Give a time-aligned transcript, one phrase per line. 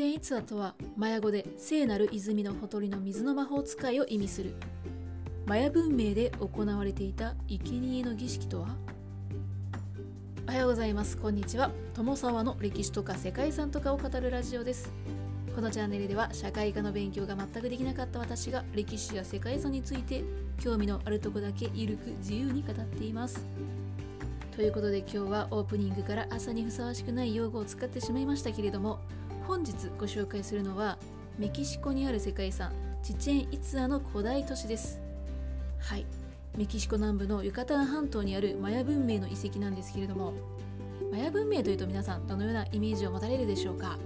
[0.00, 4.54] チェンイツアとはマヤ語で聖なる泉のほとりの水の魔法使いを意味する。
[5.44, 8.68] マヤ文明で行われていた生贄の儀式とは？
[10.48, 11.18] おはようございます。
[11.18, 11.70] こんにちは。
[11.92, 14.90] 友沢の歴史とか世界遺産とかを語るラジオです。
[15.54, 20.24] このチャンネルでは社会科の勉強が全くできなかった私が歴史や世界遺産について
[20.58, 23.44] 興味のあるとこだけゆるく自由に語っています。
[24.56, 29.00] ということで今日はオープニングから朝にふさわしくない用語を使ってしまいましたけれども
[29.50, 30.96] 本日ご紹介するのは
[31.36, 32.70] メキシコにある世界遺産
[33.02, 35.00] チチェン・イツアの古代都市です。
[35.80, 36.06] はい。
[36.56, 40.34] メキシコ南部のユカタン半島にあるマヤ文明の遺跡なんですけれども
[41.10, 43.98] マヤ文明というと皆さんどのようなイメージを持たれるでしょうか？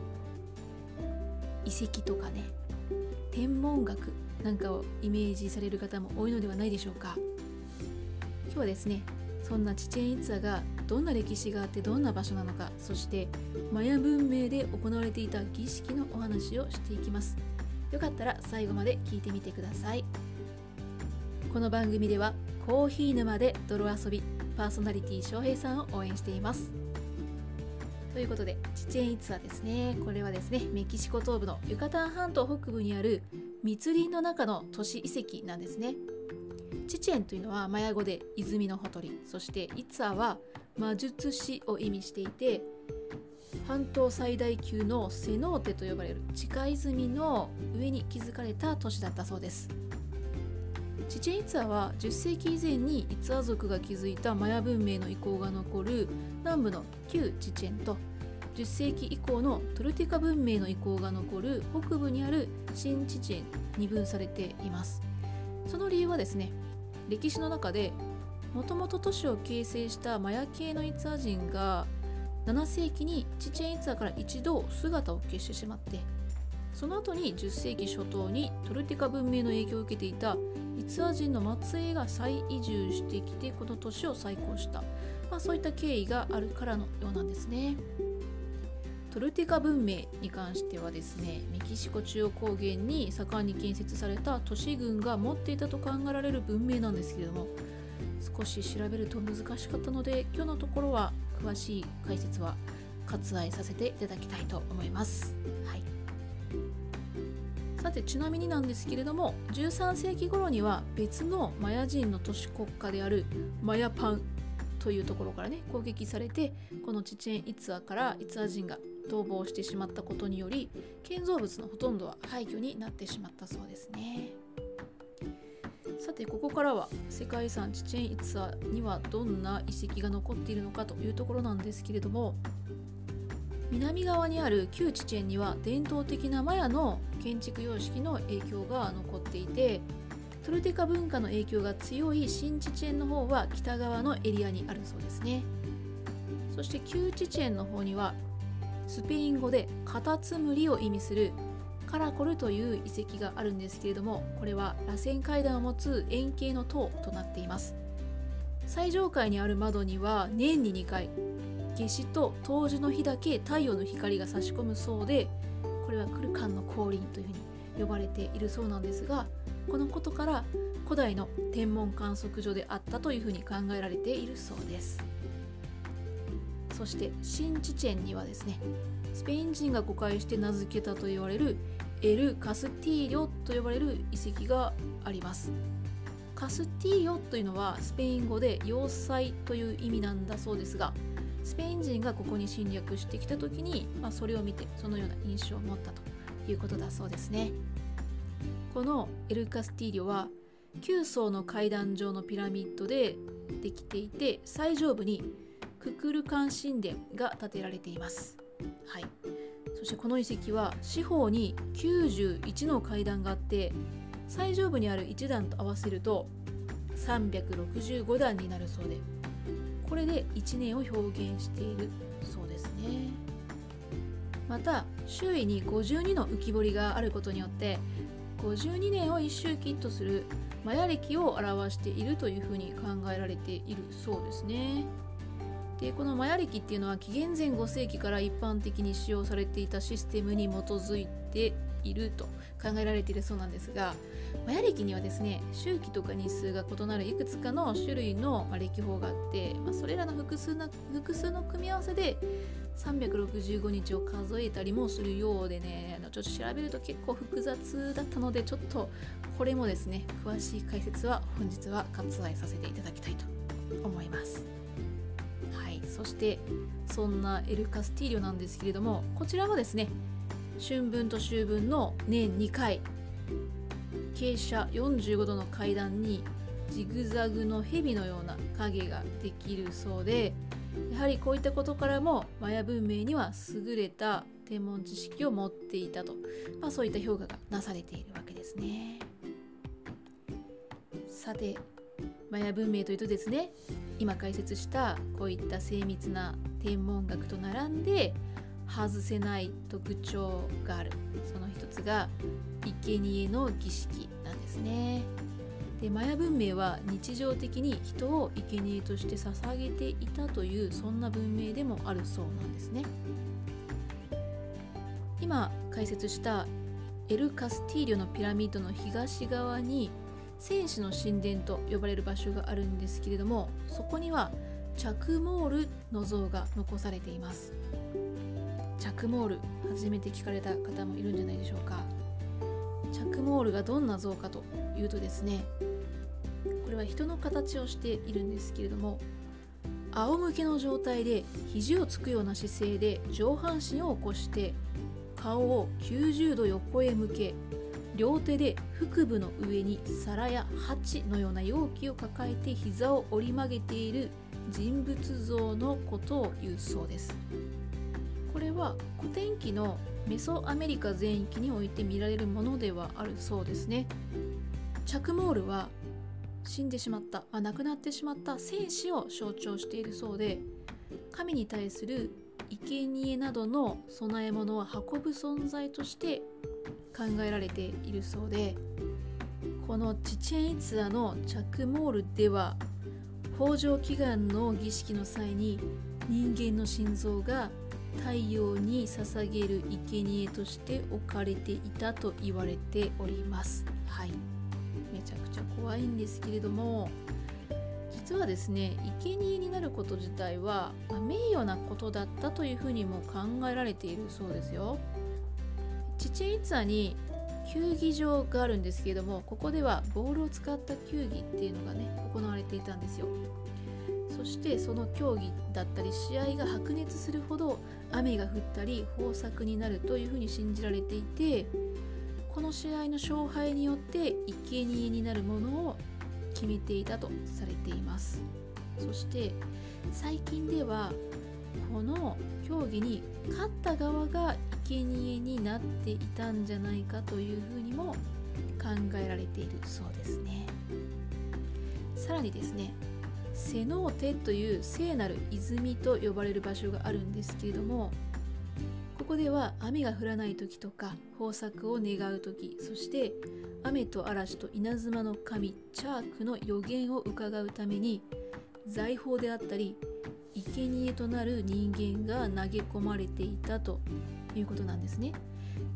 [1.66, 2.42] 遺跡とかね
[3.30, 3.98] 天文学
[4.42, 7.16] なんかをイメージされる方も多いのではないでしょうか？
[8.46, 9.02] 今日はですね
[9.44, 13.28] そんなチチェン・イツァがどんな歴史があってどんな場所なのかそして
[13.72, 17.36] マヤ文明で行われていた儀式のお話をしていきます。
[17.92, 20.04] よかったら最後まで聞いてみてください。
[21.52, 22.32] この番組では
[22.66, 24.22] コーヒー沼で泥遊び
[24.56, 26.72] パーソナリティ翔平さんを応援しています。
[28.14, 29.96] ということでチチェンイツァですね。
[30.04, 33.22] これはですねメキシコ東部のユカタン半島北部にある
[33.62, 35.94] 密林の中の都市遺跡なんですね。
[36.86, 39.20] チチェンというのはマヤ語で泉のほとり。
[39.26, 40.38] そしてイツァは
[40.78, 42.62] 魔術師を意味していて
[43.68, 49.68] 半島最大級のセノーテと呼ばれる地下泉の上に築かれた都市だったそうです。
[51.08, 56.08] チチェンイツァは10世紀以前にイツァ族が築いたマヤ文明の遺構が残る
[56.40, 57.96] 南部の旧チチェンと
[58.56, 63.42] 10世紀以降のトルティカ文明の遺構が残る北部にある新チチェ
[63.76, 65.02] ンに分されています。
[65.66, 66.52] その理由はですね
[67.08, 67.92] 歴史の中で
[68.54, 71.86] もともと都市を形成したマヤ系のイツァ人が
[72.46, 76.00] 7世紀にチチェンイツァから一度姿を消してしまって
[76.72, 80.36] その後に10世紀初頭にトルティカ文明の影響を受けていた
[80.78, 84.82] イツァ人の末裔が再移住してきてこの都市を再興した、
[85.30, 87.76] まあ、そういった経緯があるからのようなんですね。
[89.14, 97.46] トルティカ文明に関してはですねメキシコ中央高原に盛んに建設された都市軍が持っていたと考えられる文明なんですけれども
[98.36, 102.56] 少し調べると難しかったので今日のところは詳しい解説は
[103.06, 105.36] 割愛させていただきたいと思います。
[105.64, 105.82] はい
[107.80, 113.26] さてちなみになんですけれども13世紀頃には別のマヤ人の都市国家である
[113.62, 114.22] マヤパン
[114.80, 116.54] というところからね攻撃されて
[116.84, 118.78] このチチェン・イツァからイツァ人が
[119.08, 120.70] 逃亡してしまったことにより
[121.02, 124.32] 建造物のほとんどは廃墟になってしまったそうですね。
[125.98, 132.34] さてここからは世界遺産チチェン・イツァにはどんな遺跡が残っているのかというところなんですけれども
[133.70, 139.80] 南側にある旧チチェンには伝統的なマヤの建築様式の影響が残っていて
[140.44, 145.42] トルテカ文化の影響が強い新チチェンの方は北側のエリアにあるそうですね。
[146.54, 148.14] そして旧チチェンの方には
[148.86, 151.32] スペイン語でカタツムリを意味する
[151.86, 157.74] カラコルという遺跡があるんですけれどもこれは螺旋階段を持つ円形の塔となっています。
[158.66, 161.10] 最上階にある窓には年に2回
[161.76, 165.28] 夏至と冬至の日だけ太陽の光が差し込むそうで
[165.84, 169.26] これはクルカンの降臨というふうに呼ばれているそうなんですが
[169.70, 170.44] このことから
[170.84, 175.13] 古代の天文観測所であったというふうに考えられているそうです。
[176.76, 178.58] そして新チチェンにはですね
[179.12, 181.56] スペイン人が誤解して名付けたと言われる
[182.02, 184.72] エル・カスティーリョと呼ばれる遺跡が
[185.04, 185.52] あります。
[186.34, 190.92] カスティーリョというのはスペイン語で要塞という意味なんだそうですが
[191.44, 196.02] スペイン人がここに侵略してきた時に、まあ、それを見てそのような印象を持ったと
[196.50, 197.52] いうことだそうですね。
[198.74, 200.28] このエル・カスティーリョは
[200.80, 203.14] 9層の階段状のピラミッドで
[203.62, 205.22] できていて最上部に
[205.84, 208.38] ククルカン神殿が建てられています。
[208.86, 209.04] はい。
[209.78, 213.70] そしてこの遺跡は四方に91の階段があって
[214.26, 216.26] 最上部にある1段と合わせると
[216.96, 218.96] 365段になるそうで
[219.86, 220.98] これで1年を表
[221.32, 221.90] 現している
[222.22, 223.10] そうですね。
[224.48, 227.78] また周囲に52の浮き彫りがあることによって
[228.38, 230.24] 52年を一周期とする
[230.64, 234.86] マヤ歴を表しているというふうに考えられているそうですね。
[235.84, 241.52] でこのマヤ歴っていうのは紀元前5世紀から一般的に使用されていたシステムに基づいて
[241.82, 242.24] いると
[242.62, 243.92] 考えられているそうなんですが
[244.46, 252.16] マヤ暦にはですね周期とか日数が異なるいくつかの種類の暦法があって、まあ、それらの複数の複数の組み合わせで
[252.78, 258.88] 365日を数えたりもするようでねちょっと調べると結構複雑だったのでちょっと
[259.36, 263.26] これもですね詳しい解説は本日は割愛させていただきたいと
[263.86, 264.63] 思います。
[265.94, 266.40] そして
[266.86, 269.88] そんなエル・カスティーリョなんですけれどもこちらはですね
[270.58, 272.80] 春分と秋分の年2回
[274.14, 276.24] 傾斜45度の階段に
[276.70, 280.32] ジグザグの蛇のような影ができるそうで
[280.92, 286.14] やはりこういったことからもマヤ文明には優れた天文知識を持っていたと、
[286.60, 288.98] まあ、そういった評価がなされているわけですね。
[291.08, 291.56] さて
[292.30, 293.50] マヤ文明というとですね
[293.98, 298.14] 今解説したこういった精密な天文学と並んで
[298.68, 300.90] 外せない特徴がある
[301.32, 302.08] その一つが
[302.82, 305.02] 生贄の儀式なんですね。
[305.80, 312.82] でマヤ文明は日常的に人を生贄として捧げていたというそんな文明でもあるそうなんですね。
[315.20, 316.46] 今解説した
[317.08, 319.90] エル・カスティーリョのピラミッドの東側に
[320.46, 324.30] 戦士の神殿と呼ばれる場所があるんですけれどもそこには
[324.76, 327.54] チャクモールの像が残されています。
[328.78, 329.38] チャクモール
[329.70, 331.78] 初めて聞かれた方もいるんじゃないでしょうか。
[332.92, 334.44] チャクモールがどんな像かと
[334.76, 335.46] いうとですね
[336.64, 338.98] これは人の形をしているんですけれども
[339.92, 341.24] 仰向けの状態で
[341.54, 344.52] 肘をつくような姿勢で上半身を起こして
[345.16, 347.34] 顔を90度横へ向け
[347.96, 354.10] 両手で腹部の上に皿や鉢のような容器を抱えて膝を折り曲げている
[354.50, 357.16] 人物像のことを言うそうです。
[358.32, 363.86] これは古典期のメソアメリカ全域において見られるものではあるそうですね。
[364.84, 365.68] チャクモールは
[366.44, 370.40] 死んでしまった、まあ、亡くなってしまった戦士を象徴しているそうで
[371.10, 372.10] 神に対する
[372.50, 376.22] 生贄などの供え物を運ぶ存在として
[376.96, 378.54] 考えられているそうで
[379.66, 382.56] このチチェンイツァのチャクモールでは
[383.36, 385.58] 北条祈願の儀式の際に
[386.08, 387.50] 人間の心臓が
[387.98, 393.64] 太陽に捧げる生贄として置かれていたと言われております。
[393.86, 394.10] はい。
[394.92, 396.88] めちゃくちゃ怖いんですけれども
[397.90, 404.78] 実はですね生贄になること自体は、ま、名誉なことだったというふうにも考えられているそうですよ。
[405.98, 406.96] チチェンイツァに
[407.52, 413.06] 球技場があるんですけれどもここではボールを使った球技っていうのがね行われていたんですよ。
[414.16, 417.58] そしてその競技だったり試合が白熱するほど
[417.90, 421.46] 雨が降ったり豊作になるというふうに信じられていて
[422.32, 424.14] この試合の勝敗によって
[424.44, 425.76] 生贄になるものを
[426.32, 428.22] 決めていたとされています。
[428.78, 429.32] そして
[429.92, 430.92] 最近では
[431.72, 432.16] この
[432.48, 437.94] 競技に勝った側が生贄になっていたんじゃないかというふうにも
[438.60, 440.46] 考えられているそうですね。
[441.96, 442.74] さらにですね
[443.32, 447.90] セノーテという聖なる泉と呼ばれる場所があるんですけれども
[448.98, 453.12] ここでは雨が降らない時とか豊作を願う時そして
[453.62, 458.02] 雨と嵐と稲妻の神チャークの予言を伺うために
[458.66, 459.76] 財宝であったり
[460.54, 463.80] 生贄となる人間が投げ込まれていたと
[464.36, 465.12] いうことなんですね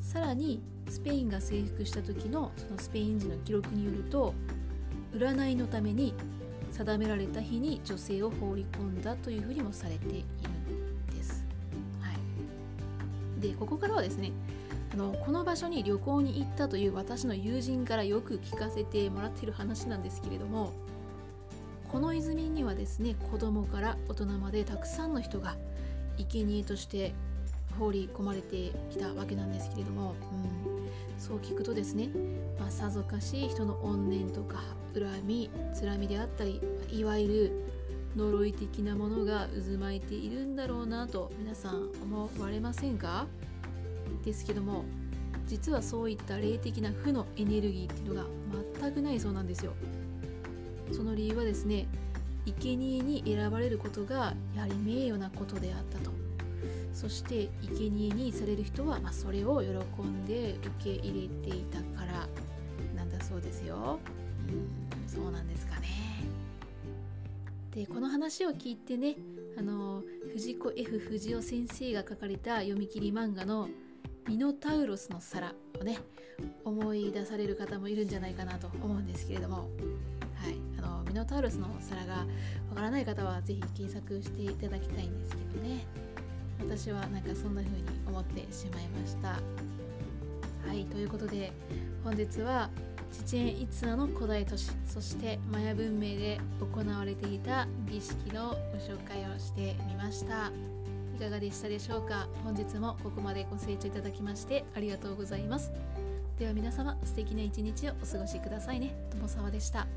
[0.01, 4.35] さらにスペインが征服した時のそのスペイン人の記録によると
[5.13, 6.15] 占いのために
[6.71, 11.45] 定められた日に女性を放り込んだというふうにもされているんです。
[12.01, 14.33] はい、でここからはですね
[14.93, 20.73] あのこの場所に旅行に行ったという私の友人からよく聞かせてもらっている話なんですけれども
[21.91, 25.57] この泉にはですね子供から大人までたくさんの人が
[26.19, 27.15] 生贄として
[27.79, 32.11] 放り込まれてきたわけなんですけれども、うん、そう聞くとですね、
[32.59, 34.59] まあ、さぞかしい人の怨念とか
[34.95, 37.53] 恨みつらみであったりいわゆる
[38.17, 43.27] 呪い的なものが渦巻いているんだろうなと皆さん思われませんか？
[44.25, 44.85] ですけども
[45.47, 48.29] 実はそういった霊的な負のエネルギーっていうのが
[48.81, 49.73] 全くないそうなんですよ。
[50.93, 51.87] その理由はですね
[52.47, 56.11] 生贄に選ばれることがやはり名誉なことであったと
[56.93, 62.29] そして生贄にされる人は、ま、それを喜んで受け入れていたから
[62.97, 64.01] なんだそうですよ。
[64.49, 65.89] うんそうなんですかね。
[67.75, 69.17] でこの話を聞いてね
[69.57, 70.03] あの
[70.33, 73.69] 藤子 F 不二雄先生が書かれた読み切り漫画の
[74.29, 75.99] 「ミノタウロスの皿をね
[76.63, 79.69] 思い出される方もいるんじゃないかなと思うんですけれども、はい、
[80.79, 82.27] あのミノタウロスの皿が
[82.69, 85.87] わからない方は是非検索していただきたいんですけどね。
[86.61, 89.29] 私はなんかそんな風に思ってしまいました。
[90.69, 90.85] はい。
[90.85, 91.51] ということで
[92.05, 92.69] 本日は
[93.11, 100.78] チチェン・イツナの古代都市そしてマヤ文明で行われていた儀式のご紹介をしてみました。
[101.19, 102.29] いかがでしたでしょうか？
[102.45, 105.73] 本日もここまでご清聴いただきましてありがとうございます。
[106.39, 108.95] では皆様素敵な一日をお過ごしくださいね。
[109.11, 109.89] 友沢でした。